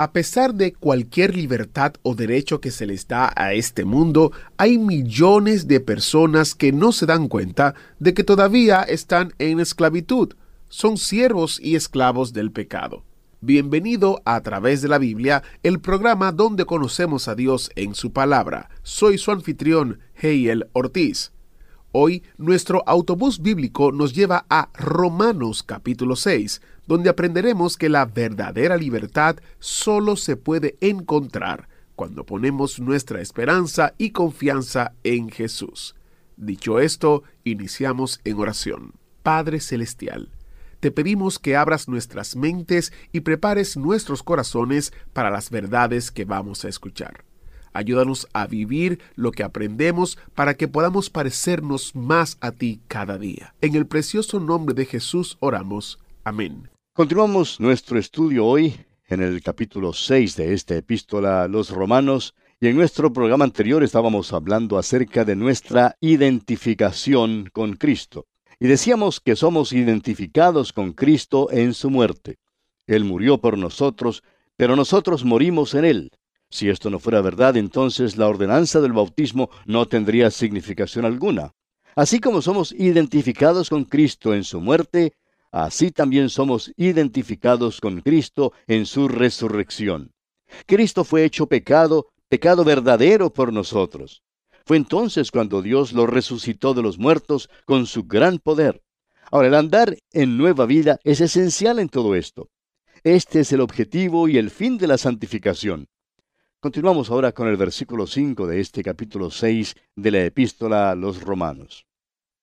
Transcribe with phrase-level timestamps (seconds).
[0.00, 4.78] A pesar de cualquier libertad o derecho que se les da a este mundo, hay
[4.78, 10.34] millones de personas que no se dan cuenta de que todavía están en esclavitud.
[10.68, 13.02] Son siervos y esclavos del pecado.
[13.40, 18.70] Bienvenido a través de la Biblia, el programa donde conocemos a Dios en su palabra.
[18.84, 21.32] Soy su anfitrión, Heiel Ortiz.
[21.90, 28.76] Hoy nuestro autobús bíblico nos lleva a Romanos capítulo 6, donde aprenderemos que la verdadera
[28.76, 35.94] libertad solo se puede encontrar cuando ponemos nuestra esperanza y confianza en Jesús.
[36.36, 38.92] Dicho esto, iniciamos en oración.
[39.22, 40.30] Padre Celestial,
[40.80, 46.64] te pedimos que abras nuestras mentes y prepares nuestros corazones para las verdades que vamos
[46.64, 47.24] a escuchar.
[47.74, 53.54] Ayúdanos a vivir lo que aprendemos para que podamos parecernos más a ti cada día.
[53.60, 55.98] En el precioso nombre de Jesús oramos.
[56.24, 56.70] Amén.
[56.98, 58.74] Continuamos nuestro estudio hoy
[59.06, 63.84] en el capítulo 6 de esta epístola a los romanos y en nuestro programa anterior
[63.84, 68.26] estábamos hablando acerca de nuestra identificación con Cristo.
[68.58, 72.40] Y decíamos que somos identificados con Cristo en su muerte.
[72.88, 74.24] Él murió por nosotros,
[74.56, 76.10] pero nosotros morimos en Él.
[76.50, 81.54] Si esto no fuera verdad, entonces la ordenanza del bautismo no tendría significación alguna.
[81.94, 85.12] Así como somos identificados con Cristo en su muerte,
[85.50, 90.12] así también somos identificados con Cristo en su resurrección.
[90.66, 94.22] Cristo fue hecho pecado, pecado verdadero por nosotros.
[94.64, 98.82] Fue entonces cuando Dios lo resucitó de los muertos con su gran poder.
[99.30, 102.50] Ahora, el andar en nueva vida es esencial en todo esto.
[103.02, 105.88] Este es el objetivo y el fin de la santificación.
[106.60, 111.22] Continuamos ahora con el versículo 5 de este capítulo 6 de la epístola a los
[111.22, 111.86] romanos.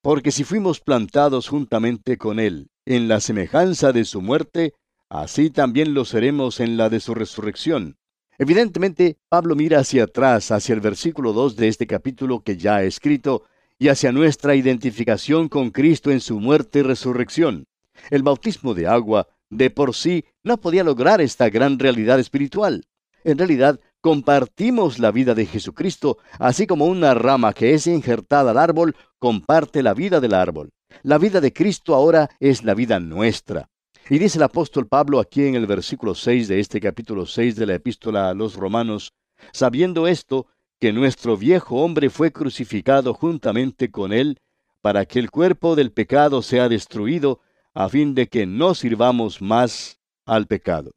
[0.02, 4.74] Porque si fuimos plantados juntamente con Él en la semejanza de su muerte,
[5.10, 7.98] así también lo seremos en la de su resurrección.
[8.38, 12.84] Evidentemente, Pablo mira hacia atrás, hacia el versículo 2 de este capítulo que ya ha
[12.84, 13.44] escrito,
[13.80, 17.66] y hacia nuestra identificación con Cristo en su muerte y resurrección.
[18.10, 22.86] El bautismo de agua, de por sí, no podía lograr esta gran realidad espiritual.
[23.24, 28.58] En realidad, compartimos la vida de Jesucristo, así como una rama que es injertada al
[28.58, 30.70] árbol comparte la vida del árbol.
[31.04, 33.70] La vida de Cristo ahora es la vida nuestra.
[34.10, 37.66] Y dice el apóstol Pablo aquí en el versículo 6 de este capítulo 6 de
[37.66, 39.14] la epístola a los romanos,
[39.52, 40.48] sabiendo esto,
[40.80, 44.40] que nuestro viejo hombre fue crucificado juntamente con él,
[44.82, 47.42] para que el cuerpo del pecado sea destruido,
[47.74, 50.92] a fin de que no sirvamos más al pecado.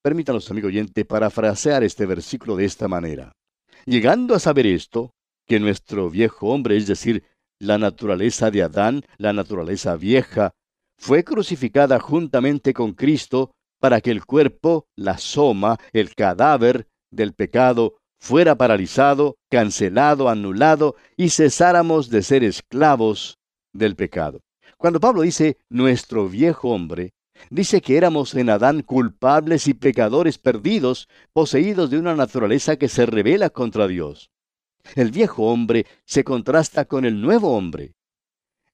[0.00, 3.32] Permítanos, amigo oyente, parafrasear este versículo de esta manera.
[3.84, 5.14] Llegando a saber esto,
[5.46, 7.22] que nuestro viejo hombre, es decir,
[7.58, 10.52] la naturaleza de Adán, la naturaleza vieja,
[10.98, 17.98] fue crucificada juntamente con Cristo para que el cuerpo, la soma, el cadáver del pecado,
[18.18, 23.38] fuera paralizado, cancelado, anulado, y cesáramos de ser esclavos
[23.72, 24.40] del pecado.
[24.78, 27.12] Cuando Pablo dice nuestro viejo hombre,
[27.50, 33.06] Dice que éramos en Adán culpables y pecadores perdidos, poseídos de una naturaleza que se
[33.06, 34.30] revela contra Dios.
[34.94, 37.94] El viejo hombre se contrasta con el nuevo hombre.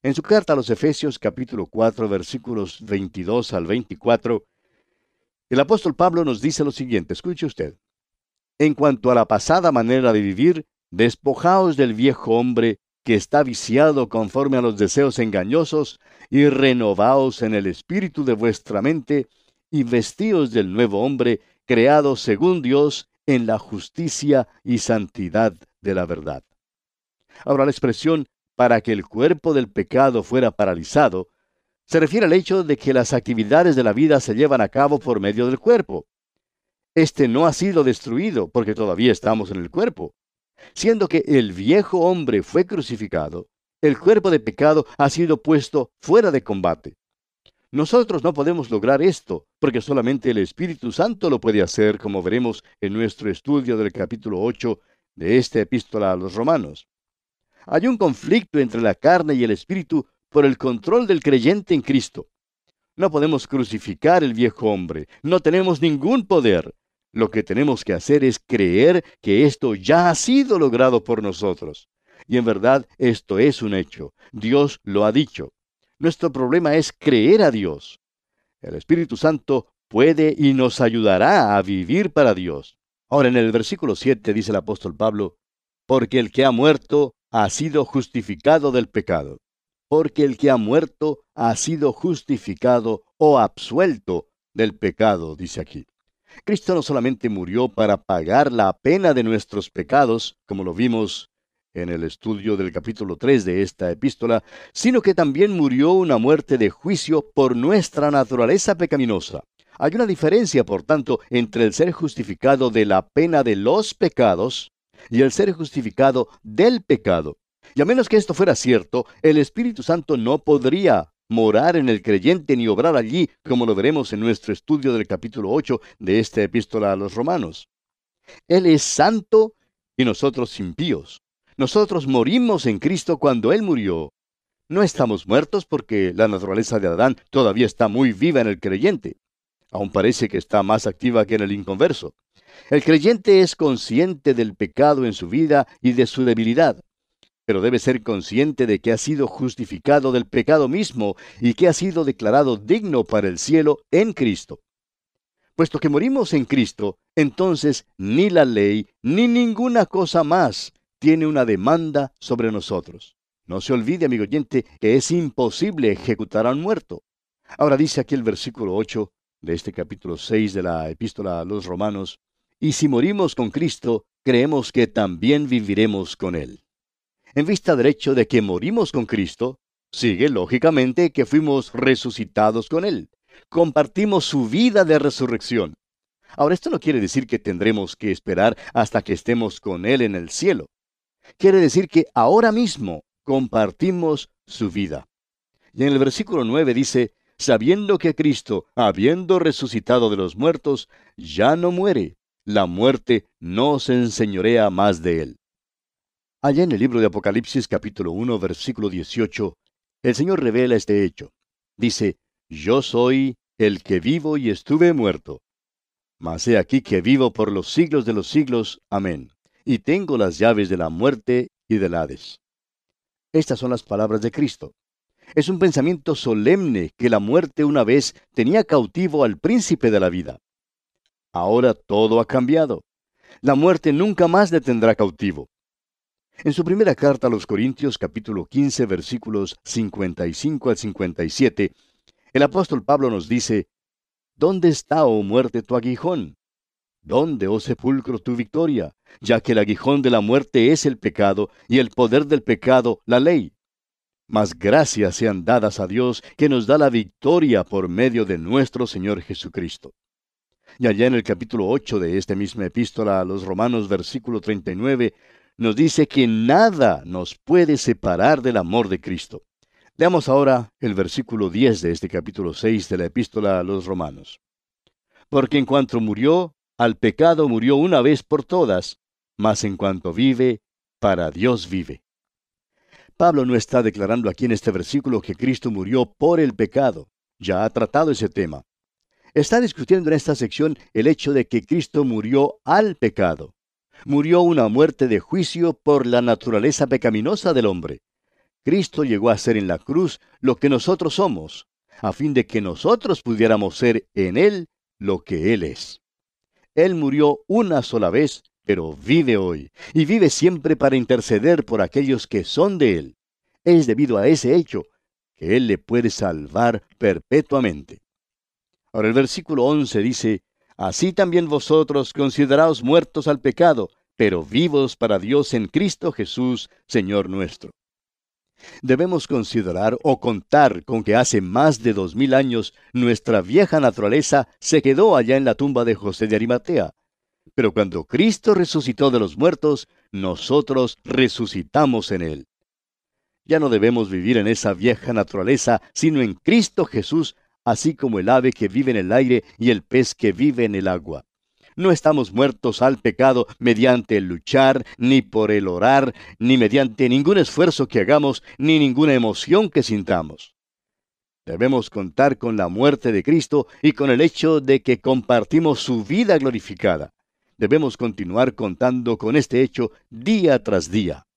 [0.02, 4.44] En su carta a los Efesios capítulo 4 versículos 22 al 24,
[5.48, 7.76] el apóstol Pablo nos dice lo siguiente, escuche usted.
[8.58, 14.08] En cuanto a la pasada manera de vivir, despojaos del viejo hombre que está viciado
[14.08, 15.98] conforme a los deseos engañosos,
[16.30, 19.26] y renovaos en el espíritu de vuestra mente,
[19.70, 26.06] y vestíos del nuevo hombre, creado según Dios en la justicia y santidad de la
[26.06, 26.42] verdad.
[27.44, 28.26] Ahora la expresión
[28.56, 31.28] para que el cuerpo del pecado fuera paralizado
[31.86, 34.98] se refiere al hecho de que las actividades de la vida se llevan a cabo
[34.98, 36.06] por medio del cuerpo.
[36.94, 40.14] Este no ha sido destruido porque todavía estamos en el cuerpo.
[40.74, 43.48] Siendo que el viejo hombre fue crucificado,
[43.82, 46.96] el cuerpo de pecado ha sido puesto fuera de combate.
[47.72, 52.62] Nosotros no podemos lograr esto, porque solamente el Espíritu Santo lo puede hacer, como veremos
[52.82, 54.78] en nuestro estudio del capítulo 8
[55.14, 56.88] de esta epístola a los romanos.
[57.66, 61.82] Hay un conflicto entre la carne y el Espíritu por el control del creyente en
[61.82, 62.28] Cristo.
[62.96, 65.08] No podemos crucificar el viejo hombre.
[65.22, 66.74] No tenemos ningún poder.
[67.12, 71.88] Lo que tenemos que hacer es creer que esto ya ha sido logrado por nosotros.
[72.26, 74.14] Y en verdad esto es un hecho.
[74.32, 75.52] Dios lo ha dicho.
[75.98, 78.00] Nuestro problema es creer a Dios.
[78.60, 82.78] El Espíritu Santo puede y nos ayudará a vivir para Dios.
[83.12, 85.36] Ahora en el versículo 7 dice el apóstol Pablo,
[85.86, 89.36] porque el que ha muerto ha sido justificado del pecado.
[89.90, 95.84] Porque el que ha muerto ha sido justificado o absuelto del pecado, dice aquí.
[96.46, 101.28] Cristo no solamente murió para pagar la pena de nuestros pecados, como lo vimos
[101.74, 104.42] en el estudio del capítulo 3 de esta epístola,
[104.72, 109.44] sino que también murió una muerte de juicio por nuestra naturaleza pecaminosa.
[109.78, 114.72] Hay una diferencia, por tanto, entre el ser justificado de la pena de los pecados
[115.10, 117.38] y el ser justificado del pecado.
[117.74, 122.02] Y a menos que esto fuera cierto, el Espíritu Santo no podría morar en el
[122.02, 126.42] creyente ni obrar allí, como lo veremos en nuestro estudio del capítulo 8 de esta
[126.42, 127.68] epístola a los romanos.
[128.48, 129.54] Él es santo
[129.96, 131.22] y nosotros impíos.
[131.56, 134.10] Nosotros morimos en Cristo cuando Él murió.
[134.68, 139.16] No estamos muertos porque la naturaleza de Adán todavía está muy viva en el creyente.
[139.72, 142.14] Aún parece que está más activa que en el inconverso.
[142.70, 146.78] El creyente es consciente del pecado en su vida y de su debilidad
[147.44, 151.72] pero debe ser consciente de que ha sido justificado del pecado mismo y que ha
[151.72, 154.60] sido declarado digno para el cielo en Cristo.
[155.54, 161.44] Puesto que morimos en Cristo, entonces ni la ley ni ninguna cosa más tiene una
[161.44, 163.16] demanda sobre nosotros.
[163.46, 167.02] No se olvide, amigo oyente, que es imposible ejecutar a un muerto.
[167.58, 171.66] Ahora dice aquí el versículo 8 de este capítulo 6 de la epístola a los
[171.66, 172.18] romanos,
[172.58, 176.62] y si morimos con Cristo, creemos que también viviremos con Él
[177.34, 179.58] en vista del hecho de que morimos con Cristo,
[179.90, 183.08] sigue lógicamente que fuimos resucitados con Él.
[183.48, 185.74] Compartimos su vida de resurrección.
[186.36, 190.14] Ahora, esto no quiere decir que tendremos que esperar hasta que estemos con Él en
[190.14, 190.66] el cielo.
[191.38, 195.06] Quiere decir que ahora mismo compartimos su vida.
[195.72, 201.56] Y en el versículo 9 dice, sabiendo que Cristo, habiendo resucitado de los muertos, ya
[201.56, 205.36] no muere, la muerte no se enseñorea más de él.
[206.42, 209.54] Allá en el libro de Apocalipsis capítulo 1 versículo 18,
[210.02, 211.30] el Señor revela este hecho.
[211.76, 212.16] Dice,
[212.48, 215.40] Yo soy el que vivo y estuve muerto.
[216.18, 218.80] Mas he aquí que vivo por los siglos de los siglos.
[218.90, 219.30] Amén.
[219.64, 222.40] Y tengo las llaves de la muerte y del Hades.
[223.32, 224.72] Estas son las palabras de Cristo.
[225.34, 230.10] Es un pensamiento solemne que la muerte una vez tenía cautivo al príncipe de la
[230.10, 230.38] vida.
[231.32, 232.82] Ahora todo ha cambiado.
[233.40, 235.48] La muerte nunca más le tendrá cautivo.
[236.44, 241.72] En su primera carta a los Corintios capítulo 15 versículos 55 al 57,
[242.34, 243.68] el apóstol Pablo nos dice,
[244.36, 246.36] ¿Dónde está, oh muerte, tu aguijón?
[247.00, 248.94] ¿Dónde, oh sepulcro, tu victoria?
[249.20, 253.00] Ya que el aguijón de la muerte es el pecado y el poder del pecado
[253.06, 253.52] la ley.
[254.26, 258.86] Mas gracias sean dadas a Dios que nos da la victoria por medio de nuestro
[258.86, 259.92] Señor Jesucristo.
[260.78, 265.12] Y allá en el capítulo 8 de esta misma epístola a los Romanos versículo 39
[265.58, 269.42] nos dice que nada nos puede separar del amor de Cristo.
[269.96, 274.40] Leamos ahora el versículo 10 de este capítulo 6 de la epístola a los romanos.
[275.28, 278.98] Porque en cuanto murió, al pecado murió una vez por todas,
[279.36, 280.62] mas en cuanto vive,
[280.98, 282.02] para Dios vive.
[283.16, 287.08] Pablo no está declarando aquí en este versículo que Cristo murió por el pecado.
[287.38, 288.62] Ya ha tratado ese tema.
[289.34, 293.54] Está discutiendo en esta sección el hecho de que Cristo murió al pecado
[294.04, 298.02] murió una muerte de juicio por la naturaleza pecaminosa del hombre.
[298.64, 301.66] Cristo llegó a ser en la cruz lo que nosotros somos,
[302.00, 306.00] a fin de que nosotros pudiéramos ser en Él lo que Él es.
[306.74, 312.26] Él murió una sola vez, pero vive hoy, y vive siempre para interceder por aquellos
[312.26, 313.16] que son de Él.
[313.64, 314.84] Es debido a ese hecho
[315.36, 318.00] que Él le puede salvar perpetuamente.
[318.92, 320.42] Ahora el versículo 11 dice,
[320.76, 327.28] Así también vosotros consideraos muertos al pecado, pero vivos para Dios en Cristo Jesús, Señor
[327.28, 327.70] nuestro.
[328.82, 334.48] Debemos considerar o contar con que hace más de dos mil años nuestra vieja naturaleza
[334.60, 336.94] se quedó allá en la tumba de José de Arimatea.
[337.54, 342.46] Pero cuando Cristo resucitó de los muertos, nosotros resucitamos en Él.
[343.44, 348.28] Ya no debemos vivir en esa vieja naturaleza, sino en Cristo Jesús, así como el
[348.28, 351.24] ave que vive en el aire y el pez que vive en el agua.
[351.74, 357.38] No estamos muertos al pecado mediante el luchar, ni por el orar, ni mediante ningún
[357.38, 360.54] esfuerzo que hagamos, ni ninguna emoción que sintamos.
[361.46, 366.04] Debemos contar con la muerte de Cristo y con el hecho de que compartimos su
[366.04, 367.12] vida glorificada.
[367.62, 371.28] Debemos continuar contando con este hecho día tras día.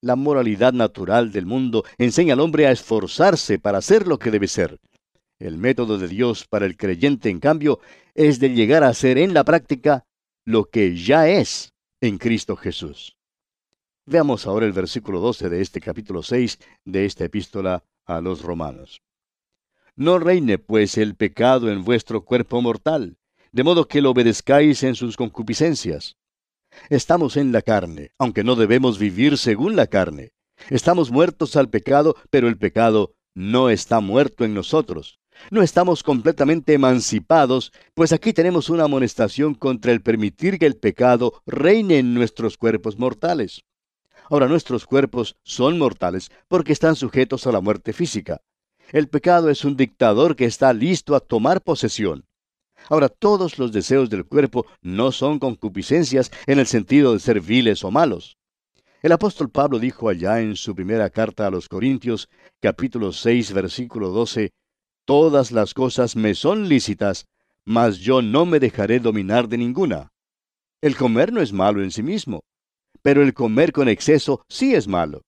[0.00, 4.48] La moralidad natural del mundo enseña al hombre a esforzarse para hacer lo que debe
[4.48, 4.78] ser.
[5.38, 7.78] El método de Dios para el creyente, en cambio,
[8.14, 10.06] es de llegar a ser en la práctica
[10.46, 13.18] lo que ya es en Cristo Jesús.
[14.06, 19.02] Veamos ahora el versículo 12 de este capítulo 6 de esta epístola a los romanos.
[19.94, 23.18] No reine pues el pecado en vuestro cuerpo mortal,
[23.52, 26.16] de modo que lo obedezcáis en sus concupiscencias.
[26.88, 30.32] Estamos en la carne, aunque no debemos vivir según la carne.
[30.68, 35.18] Estamos muertos al pecado, pero el pecado no está muerto en nosotros.
[35.50, 41.42] No estamos completamente emancipados, pues aquí tenemos una amonestación contra el permitir que el pecado
[41.46, 43.64] reine en nuestros cuerpos mortales.
[44.28, 48.42] Ahora nuestros cuerpos son mortales porque están sujetos a la muerte física.
[48.92, 52.26] El pecado es un dictador que está listo a tomar posesión.
[52.88, 57.84] Ahora, todos los deseos del cuerpo no son concupiscencias en el sentido de ser viles
[57.84, 58.36] o malos.
[59.02, 62.28] El apóstol Pablo dijo allá en su primera carta a los Corintios,
[62.60, 64.50] capítulo 6, versículo 12,
[65.06, 67.26] Todas las cosas me son lícitas,
[67.64, 70.12] mas yo no me dejaré dominar de ninguna.
[70.82, 72.44] El comer no es malo en sí mismo,
[73.02, 75.22] pero el comer con exceso sí es malo.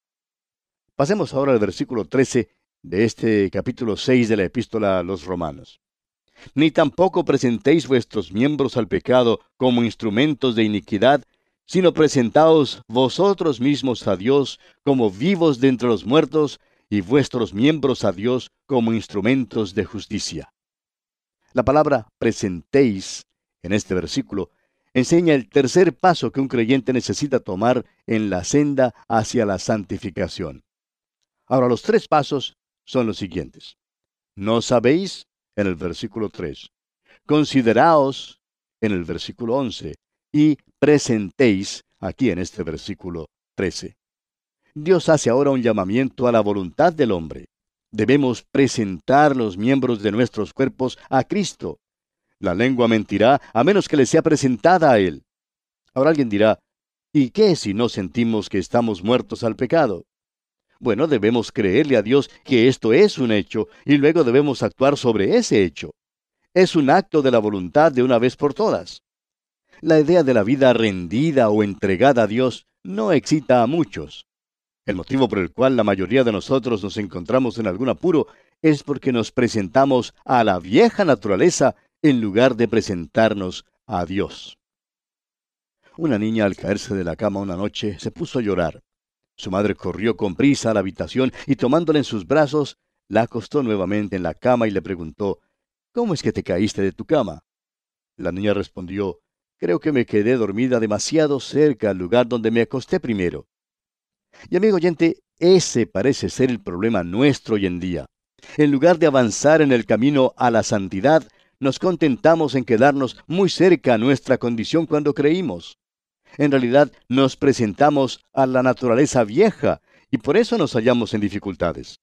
[0.94, 2.50] Pasemos ahora al versículo 13
[2.82, 5.80] de este capítulo 6 de la epístola a los romanos.
[6.54, 11.22] Ni tampoco presentéis vuestros miembros al pecado como instrumentos de iniquidad,
[11.66, 16.60] sino presentaos vosotros mismos a Dios como vivos de entre los muertos,
[16.92, 20.52] y vuestros miembros a Dios como instrumentos de justicia.
[21.54, 23.22] La palabra presentéis
[23.62, 24.50] en este versículo
[24.92, 30.64] enseña el tercer paso que un creyente necesita tomar en la senda hacia la santificación.
[31.46, 33.78] Ahora los tres pasos son los siguientes.
[34.36, 35.26] ¿No sabéis?
[35.56, 36.68] En el versículo 3.
[37.26, 38.40] Consideraos
[38.80, 39.94] en el versículo 11.
[40.32, 43.96] Y presentéis aquí en este versículo 13.
[44.74, 47.46] Dios hace ahora un llamamiento a la voluntad del hombre.
[47.90, 51.78] Debemos presentar los miembros de nuestros cuerpos a Cristo.
[52.38, 55.22] La lengua mentirá a menos que le sea presentada a Él.
[55.92, 56.58] Ahora alguien dirá,
[57.12, 60.06] ¿y qué si no sentimos que estamos muertos al pecado?
[60.82, 65.36] Bueno, debemos creerle a Dios que esto es un hecho y luego debemos actuar sobre
[65.36, 65.92] ese hecho.
[66.54, 69.00] Es un acto de la voluntad de una vez por todas.
[69.80, 74.26] La idea de la vida rendida o entregada a Dios no excita a muchos.
[74.84, 78.26] El motivo por el cual la mayoría de nosotros nos encontramos en algún apuro
[78.60, 84.58] es porque nos presentamos a la vieja naturaleza en lugar de presentarnos a Dios.
[85.96, 88.82] Una niña al caerse de la cama una noche se puso a llorar.
[89.36, 93.62] Su madre corrió con prisa a la habitación y tomándola en sus brazos, la acostó
[93.62, 95.40] nuevamente en la cama y le preguntó,
[95.92, 97.44] ¿Cómo es que te caíste de tu cama?
[98.16, 99.20] La niña respondió,
[99.58, 103.46] Creo que me quedé dormida demasiado cerca al lugar donde me acosté primero.
[104.50, 108.06] Y amigo oyente, ese parece ser el problema nuestro hoy en día.
[108.56, 111.26] En lugar de avanzar en el camino a la santidad,
[111.60, 115.78] nos contentamos en quedarnos muy cerca a nuestra condición cuando creímos.
[116.38, 122.00] En realidad nos presentamos a la naturaleza vieja y por eso nos hallamos en dificultades.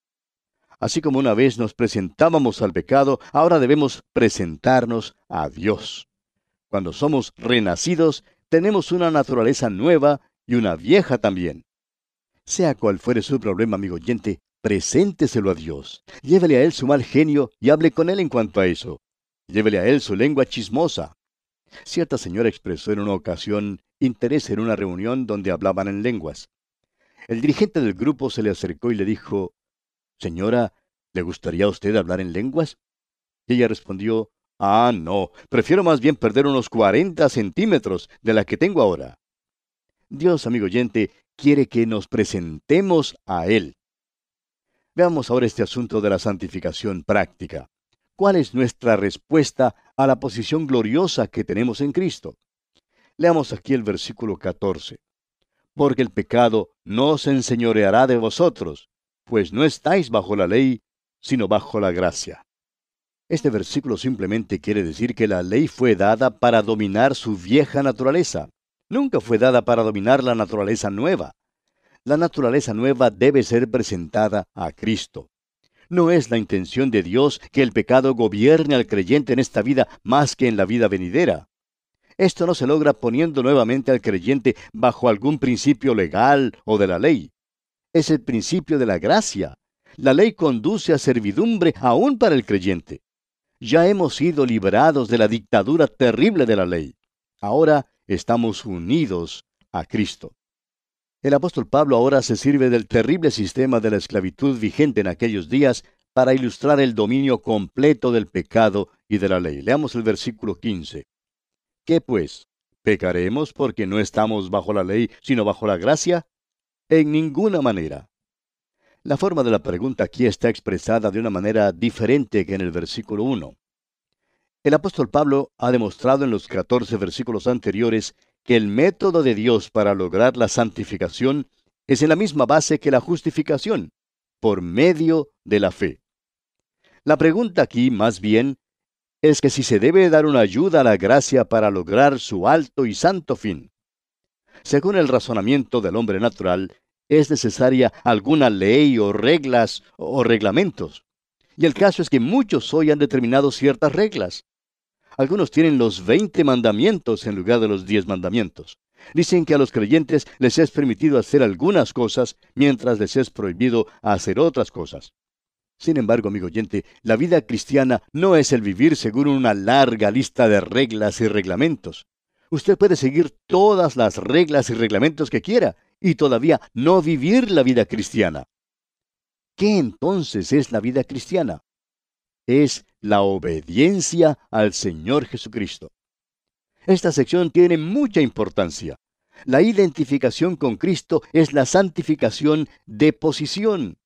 [0.80, 6.08] Así como una vez nos presentábamos al pecado, ahora debemos presentarnos a Dios.
[6.70, 11.66] Cuando somos renacidos, tenemos una naturaleza nueva y una vieja también.
[12.46, 16.04] Sea cual fuere su problema, amigo oyente, presénteselo a Dios.
[16.22, 19.02] Llévele a Él su mal genio y hable con Él en cuanto a eso.
[19.48, 21.16] Llévele a Él su lengua chismosa.
[21.86, 26.50] Cierta señora expresó en una ocasión interés en una reunión donde hablaban en lenguas.
[27.28, 29.54] El dirigente del grupo se le acercó y le dijo,
[30.18, 30.74] Señora,
[31.14, 32.78] ¿le gustaría a usted hablar en lenguas?
[33.48, 38.58] Y ella respondió, Ah, no, prefiero más bien perder unos 40 centímetros de la que
[38.58, 39.18] tengo ahora.
[40.10, 43.78] Dios, amigo oyente, quiere que nos presentemos a Él.
[44.96, 47.70] Veamos ahora este asunto de la santificación práctica.
[48.20, 52.36] ¿Cuál es nuestra respuesta a la posición gloriosa que tenemos en Cristo?
[53.16, 54.98] Leamos aquí el versículo 14.
[55.74, 58.90] Porque el pecado no se enseñoreará de vosotros,
[59.24, 60.82] pues no estáis bajo la ley,
[61.22, 62.46] sino bajo la gracia.
[63.30, 68.50] Este versículo simplemente quiere decir que la ley fue dada para dominar su vieja naturaleza.
[68.90, 71.32] Nunca fue dada para dominar la naturaleza nueva.
[72.04, 75.30] La naturaleza nueva debe ser presentada a Cristo.
[75.90, 79.88] No es la intención de Dios que el pecado gobierne al creyente en esta vida
[80.04, 81.50] más que en la vida venidera.
[82.16, 87.00] Esto no se logra poniendo nuevamente al creyente bajo algún principio legal o de la
[87.00, 87.32] ley.
[87.92, 89.56] Es el principio de la gracia.
[89.96, 93.02] La ley conduce a servidumbre aún para el creyente.
[93.60, 96.96] Ya hemos sido liberados de la dictadura terrible de la ley.
[97.42, 100.36] Ahora estamos unidos a Cristo.
[101.22, 105.50] El apóstol Pablo ahora se sirve del terrible sistema de la esclavitud vigente en aquellos
[105.50, 105.84] días
[106.14, 109.62] para ilustrar el dominio completo del pecado y de la ley.
[109.62, 111.08] Leamos el versículo 15.
[111.86, 112.48] ¿Qué pues?
[112.84, 116.26] ¿Pecaremos porque no estamos bajo la ley, sino bajo la gracia?
[116.88, 118.10] En ninguna manera.
[119.04, 122.72] La forma de la pregunta aquí está expresada de una manera diferente que en el
[122.72, 123.58] versículo 1.
[124.64, 128.16] El apóstol Pablo ha demostrado en los 14 versículos anteriores
[128.50, 131.48] que el método de Dios para lograr la santificación
[131.86, 133.92] es en la misma base que la justificación,
[134.40, 136.02] por medio de la fe.
[137.04, 138.58] La pregunta aquí, más bien,
[139.22, 142.88] es que si se debe dar una ayuda a la gracia para lograr su alto
[142.88, 143.72] y santo fin.
[144.64, 146.74] Según el razonamiento del hombre natural,
[147.08, 151.06] es necesaria alguna ley o reglas o reglamentos.
[151.56, 154.46] Y el caso es que muchos hoy han determinado ciertas reglas.
[155.20, 158.80] Algunos tienen los veinte mandamientos en lugar de los diez mandamientos.
[159.14, 163.88] Dicen que a los creyentes les es permitido hacer algunas cosas mientras les es prohibido
[164.02, 165.12] hacer otras cosas.
[165.78, 170.48] Sin embargo, amigo oyente, la vida cristiana no es el vivir según una larga lista
[170.48, 172.08] de reglas y reglamentos.
[172.50, 177.64] Usted puede seguir todas las reglas y reglamentos que quiera y todavía no vivir la
[177.64, 178.46] vida cristiana.
[179.58, 181.62] ¿Qué entonces es la vida cristiana?
[182.48, 185.92] Es la obediencia al Señor Jesucristo.
[186.86, 188.96] Esta sección tiene mucha importancia.
[189.46, 193.98] La identificación con Cristo es la santificación de posición.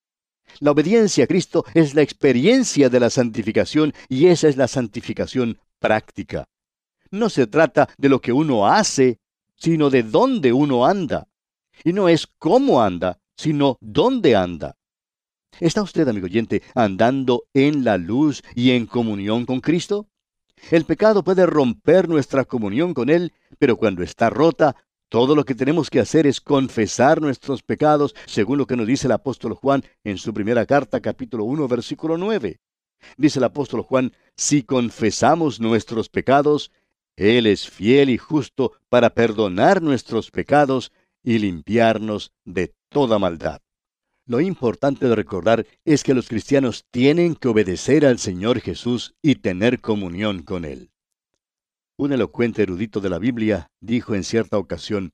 [0.59, 5.59] La obediencia a Cristo es la experiencia de la santificación y esa es la santificación
[5.79, 6.45] práctica.
[7.09, 9.19] No se trata de lo que uno hace,
[9.55, 11.27] sino de dónde uno anda.
[11.83, 14.75] Y no es cómo anda, sino dónde anda.
[15.59, 20.07] ¿Está usted, amigo oyente, andando en la luz y en comunión con Cristo?
[20.71, 24.75] El pecado puede romper nuestra comunión con Él, pero cuando está rota,
[25.09, 29.05] todo lo que tenemos que hacer es confesar nuestros pecados, según lo que nos dice
[29.07, 32.59] el apóstol Juan en su primera carta, capítulo 1, versículo 9.
[33.17, 36.71] Dice el apóstol Juan, si confesamos nuestros pecados,
[37.15, 43.62] Él es fiel y justo para perdonar nuestros pecados y limpiarnos de toda maldad.
[44.25, 49.35] Lo importante de recordar es que los cristianos tienen que obedecer al Señor Jesús y
[49.35, 50.91] tener comunión con Él.
[51.97, 55.11] Un elocuente erudito de la Biblia dijo en cierta ocasión,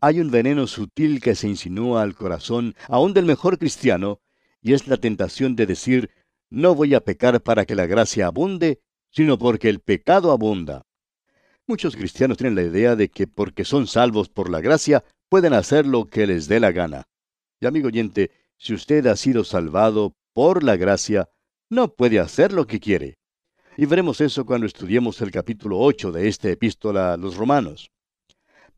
[0.00, 4.20] hay un veneno sutil que se insinúa al corazón aún del mejor cristiano,
[4.62, 6.10] y es la tentación de decir,
[6.48, 8.80] no voy a pecar para que la gracia abunde,
[9.10, 10.86] sino porque el pecado abunda.
[11.66, 15.86] Muchos cristianos tienen la idea de que porque son salvos por la gracia, pueden hacer
[15.86, 17.06] lo que les dé la gana.
[17.60, 21.28] Y amigo oyente, si usted ha sido salvado por la gracia,
[21.68, 23.18] no puede hacer lo que quiere.
[23.76, 27.90] Y veremos eso cuando estudiemos el capítulo 8 de esta epístola a los romanos.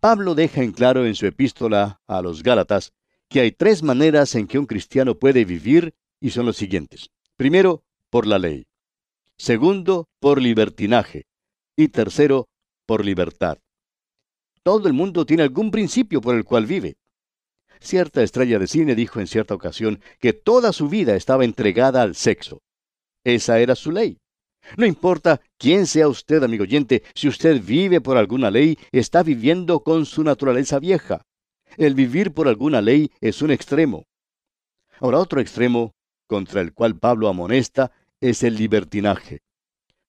[0.00, 2.92] Pablo deja en claro en su epístola a los Gálatas
[3.28, 7.10] que hay tres maneras en que un cristiano puede vivir y son los siguientes.
[7.36, 8.66] Primero, por la ley.
[9.36, 11.26] Segundo, por libertinaje.
[11.76, 12.48] Y tercero,
[12.86, 13.58] por libertad.
[14.62, 16.96] Todo el mundo tiene algún principio por el cual vive.
[17.80, 22.14] Cierta estrella de cine dijo en cierta ocasión que toda su vida estaba entregada al
[22.14, 22.62] sexo.
[23.24, 24.18] Esa era su ley.
[24.76, 29.80] No importa quién sea usted, amigo oyente, si usted vive por alguna ley, está viviendo
[29.80, 31.22] con su naturaleza vieja.
[31.78, 34.04] El vivir por alguna ley es un extremo.
[34.98, 35.94] Ahora otro extremo,
[36.26, 39.40] contra el cual Pablo amonesta, es el libertinaje.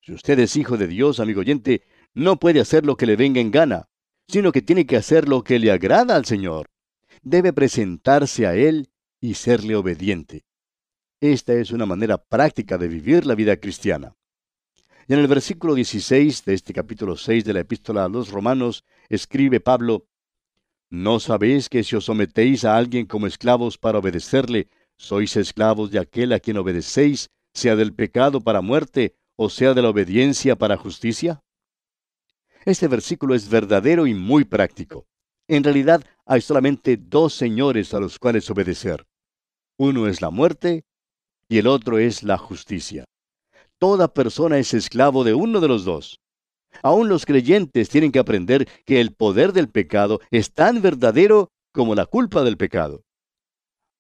[0.02, 3.40] Si usted es hijo de Dios, amigo oyente, no puede hacer lo que le venga
[3.40, 3.88] en gana,
[4.28, 6.72] sino que tiene que hacer lo que le agrada al Señor
[7.22, 10.46] debe presentarse a Él y serle obediente.
[11.20, 14.16] Esta es una manera práctica de vivir la vida cristiana.
[15.08, 18.84] Y en el versículo 16 de este capítulo 6 de la epístola a los romanos,
[19.10, 20.08] escribe Pablo,
[20.90, 26.00] ¿No sabéis que si os sometéis a alguien como esclavos para obedecerle, sois esclavos de
[26.00, 30.76] aquel a quien obedecéis, sea del pecado para muerte, o sea de la obediencia para
[30.76, 31.42] justicia?
[32.66, 35.08] Este versículo es verdadero y muy práctico.
[35.48, 39.06] En realidad hay solamente dos señores a los cuales obedecer.
[39.78, 40.86] Uno es la muerte
[41.50, 43.04] y el otro es la justicia.
[43.78, 46.22] Toda persona es esclavo de uno de los dos.
[46.84, 51.96] Aún los creyentes tienen que aprender que el poder del pecado es tan verdadero como
[51.96, 53.04] la culpa del pecado.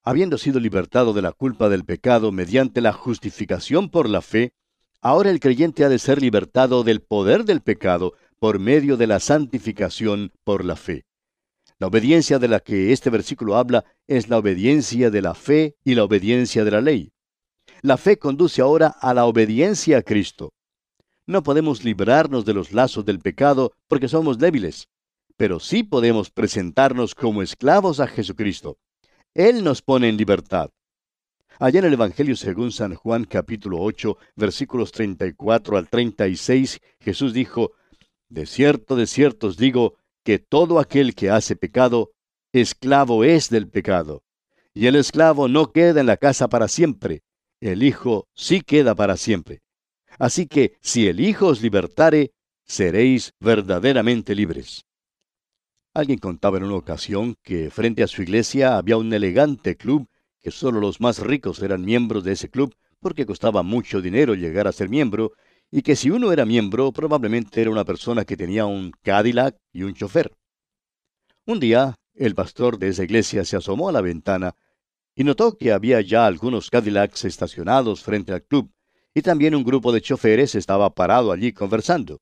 [0.02, 4.54] Habiendo sido libertado de la culpa del pecado mediante la justificación por la fe,
[5.02, 9.20] ahora el creyente ha de ser libertado del poder del pecado por medio de la
[9.20, 11.04] santificación por la fe.
[11.82, 15.96] La obediencia de la que este versículo habla es la obediencia de la fe y
[15.96, 17.12] la obediencia de la ley.
[17.82, 20.54] La fe conduce ahora a la obediencia a Cristo.
[21.26, 24.90] No podemos librarnos de los lazos del pecado porque somos débiles,
[25.38, 28.78] pero sí podemos presentarnos como esclavos a Jesucristo.
[29.34, 30.70] Él nos pone en libertad.
[31.58, 37.72] Allá en el Evangelio según San Juan capítulo 8 versículos 34 al 36, Jesús dijo,
[38.30, 42.12] De cierto, de cierto os digo, que todo aquel que hace pecado,
[42.52, 44.24] esclavo es del pecado.
[44.74, 47.24] Y el esclavo no queda en la casa para siempre,
[47.60, 49.62] el Hijo sí queda para siempre.
[50.18, 52.32] Así que si el Hijo os libertare,
[52.66, 54.86] seréis verdaderamente libres.
[55.94, 60.08] Alguien contaba en una ocasión que frente a su iglesia había un elegante club
[60.42, 64.68] que solo los más ricos eran miembros de ese club porque costaba mucho dinero llegar
[64.68, 65.34] a ser miembro
[65.72, 69.84] y que si uno era miembro probablemente era una persona que tenía un Cadillac y
[69.84, 70.36] un chofer.
[71.46, 74.54] Un día, el pastor de esa iglesia se asomó a la ventana
[75.16, 78.70] y notó que había ya algunos Cadillacs estacionados frente al club
[79.14, 82.20] y también un grupo de choferes estaba parado allí conversando.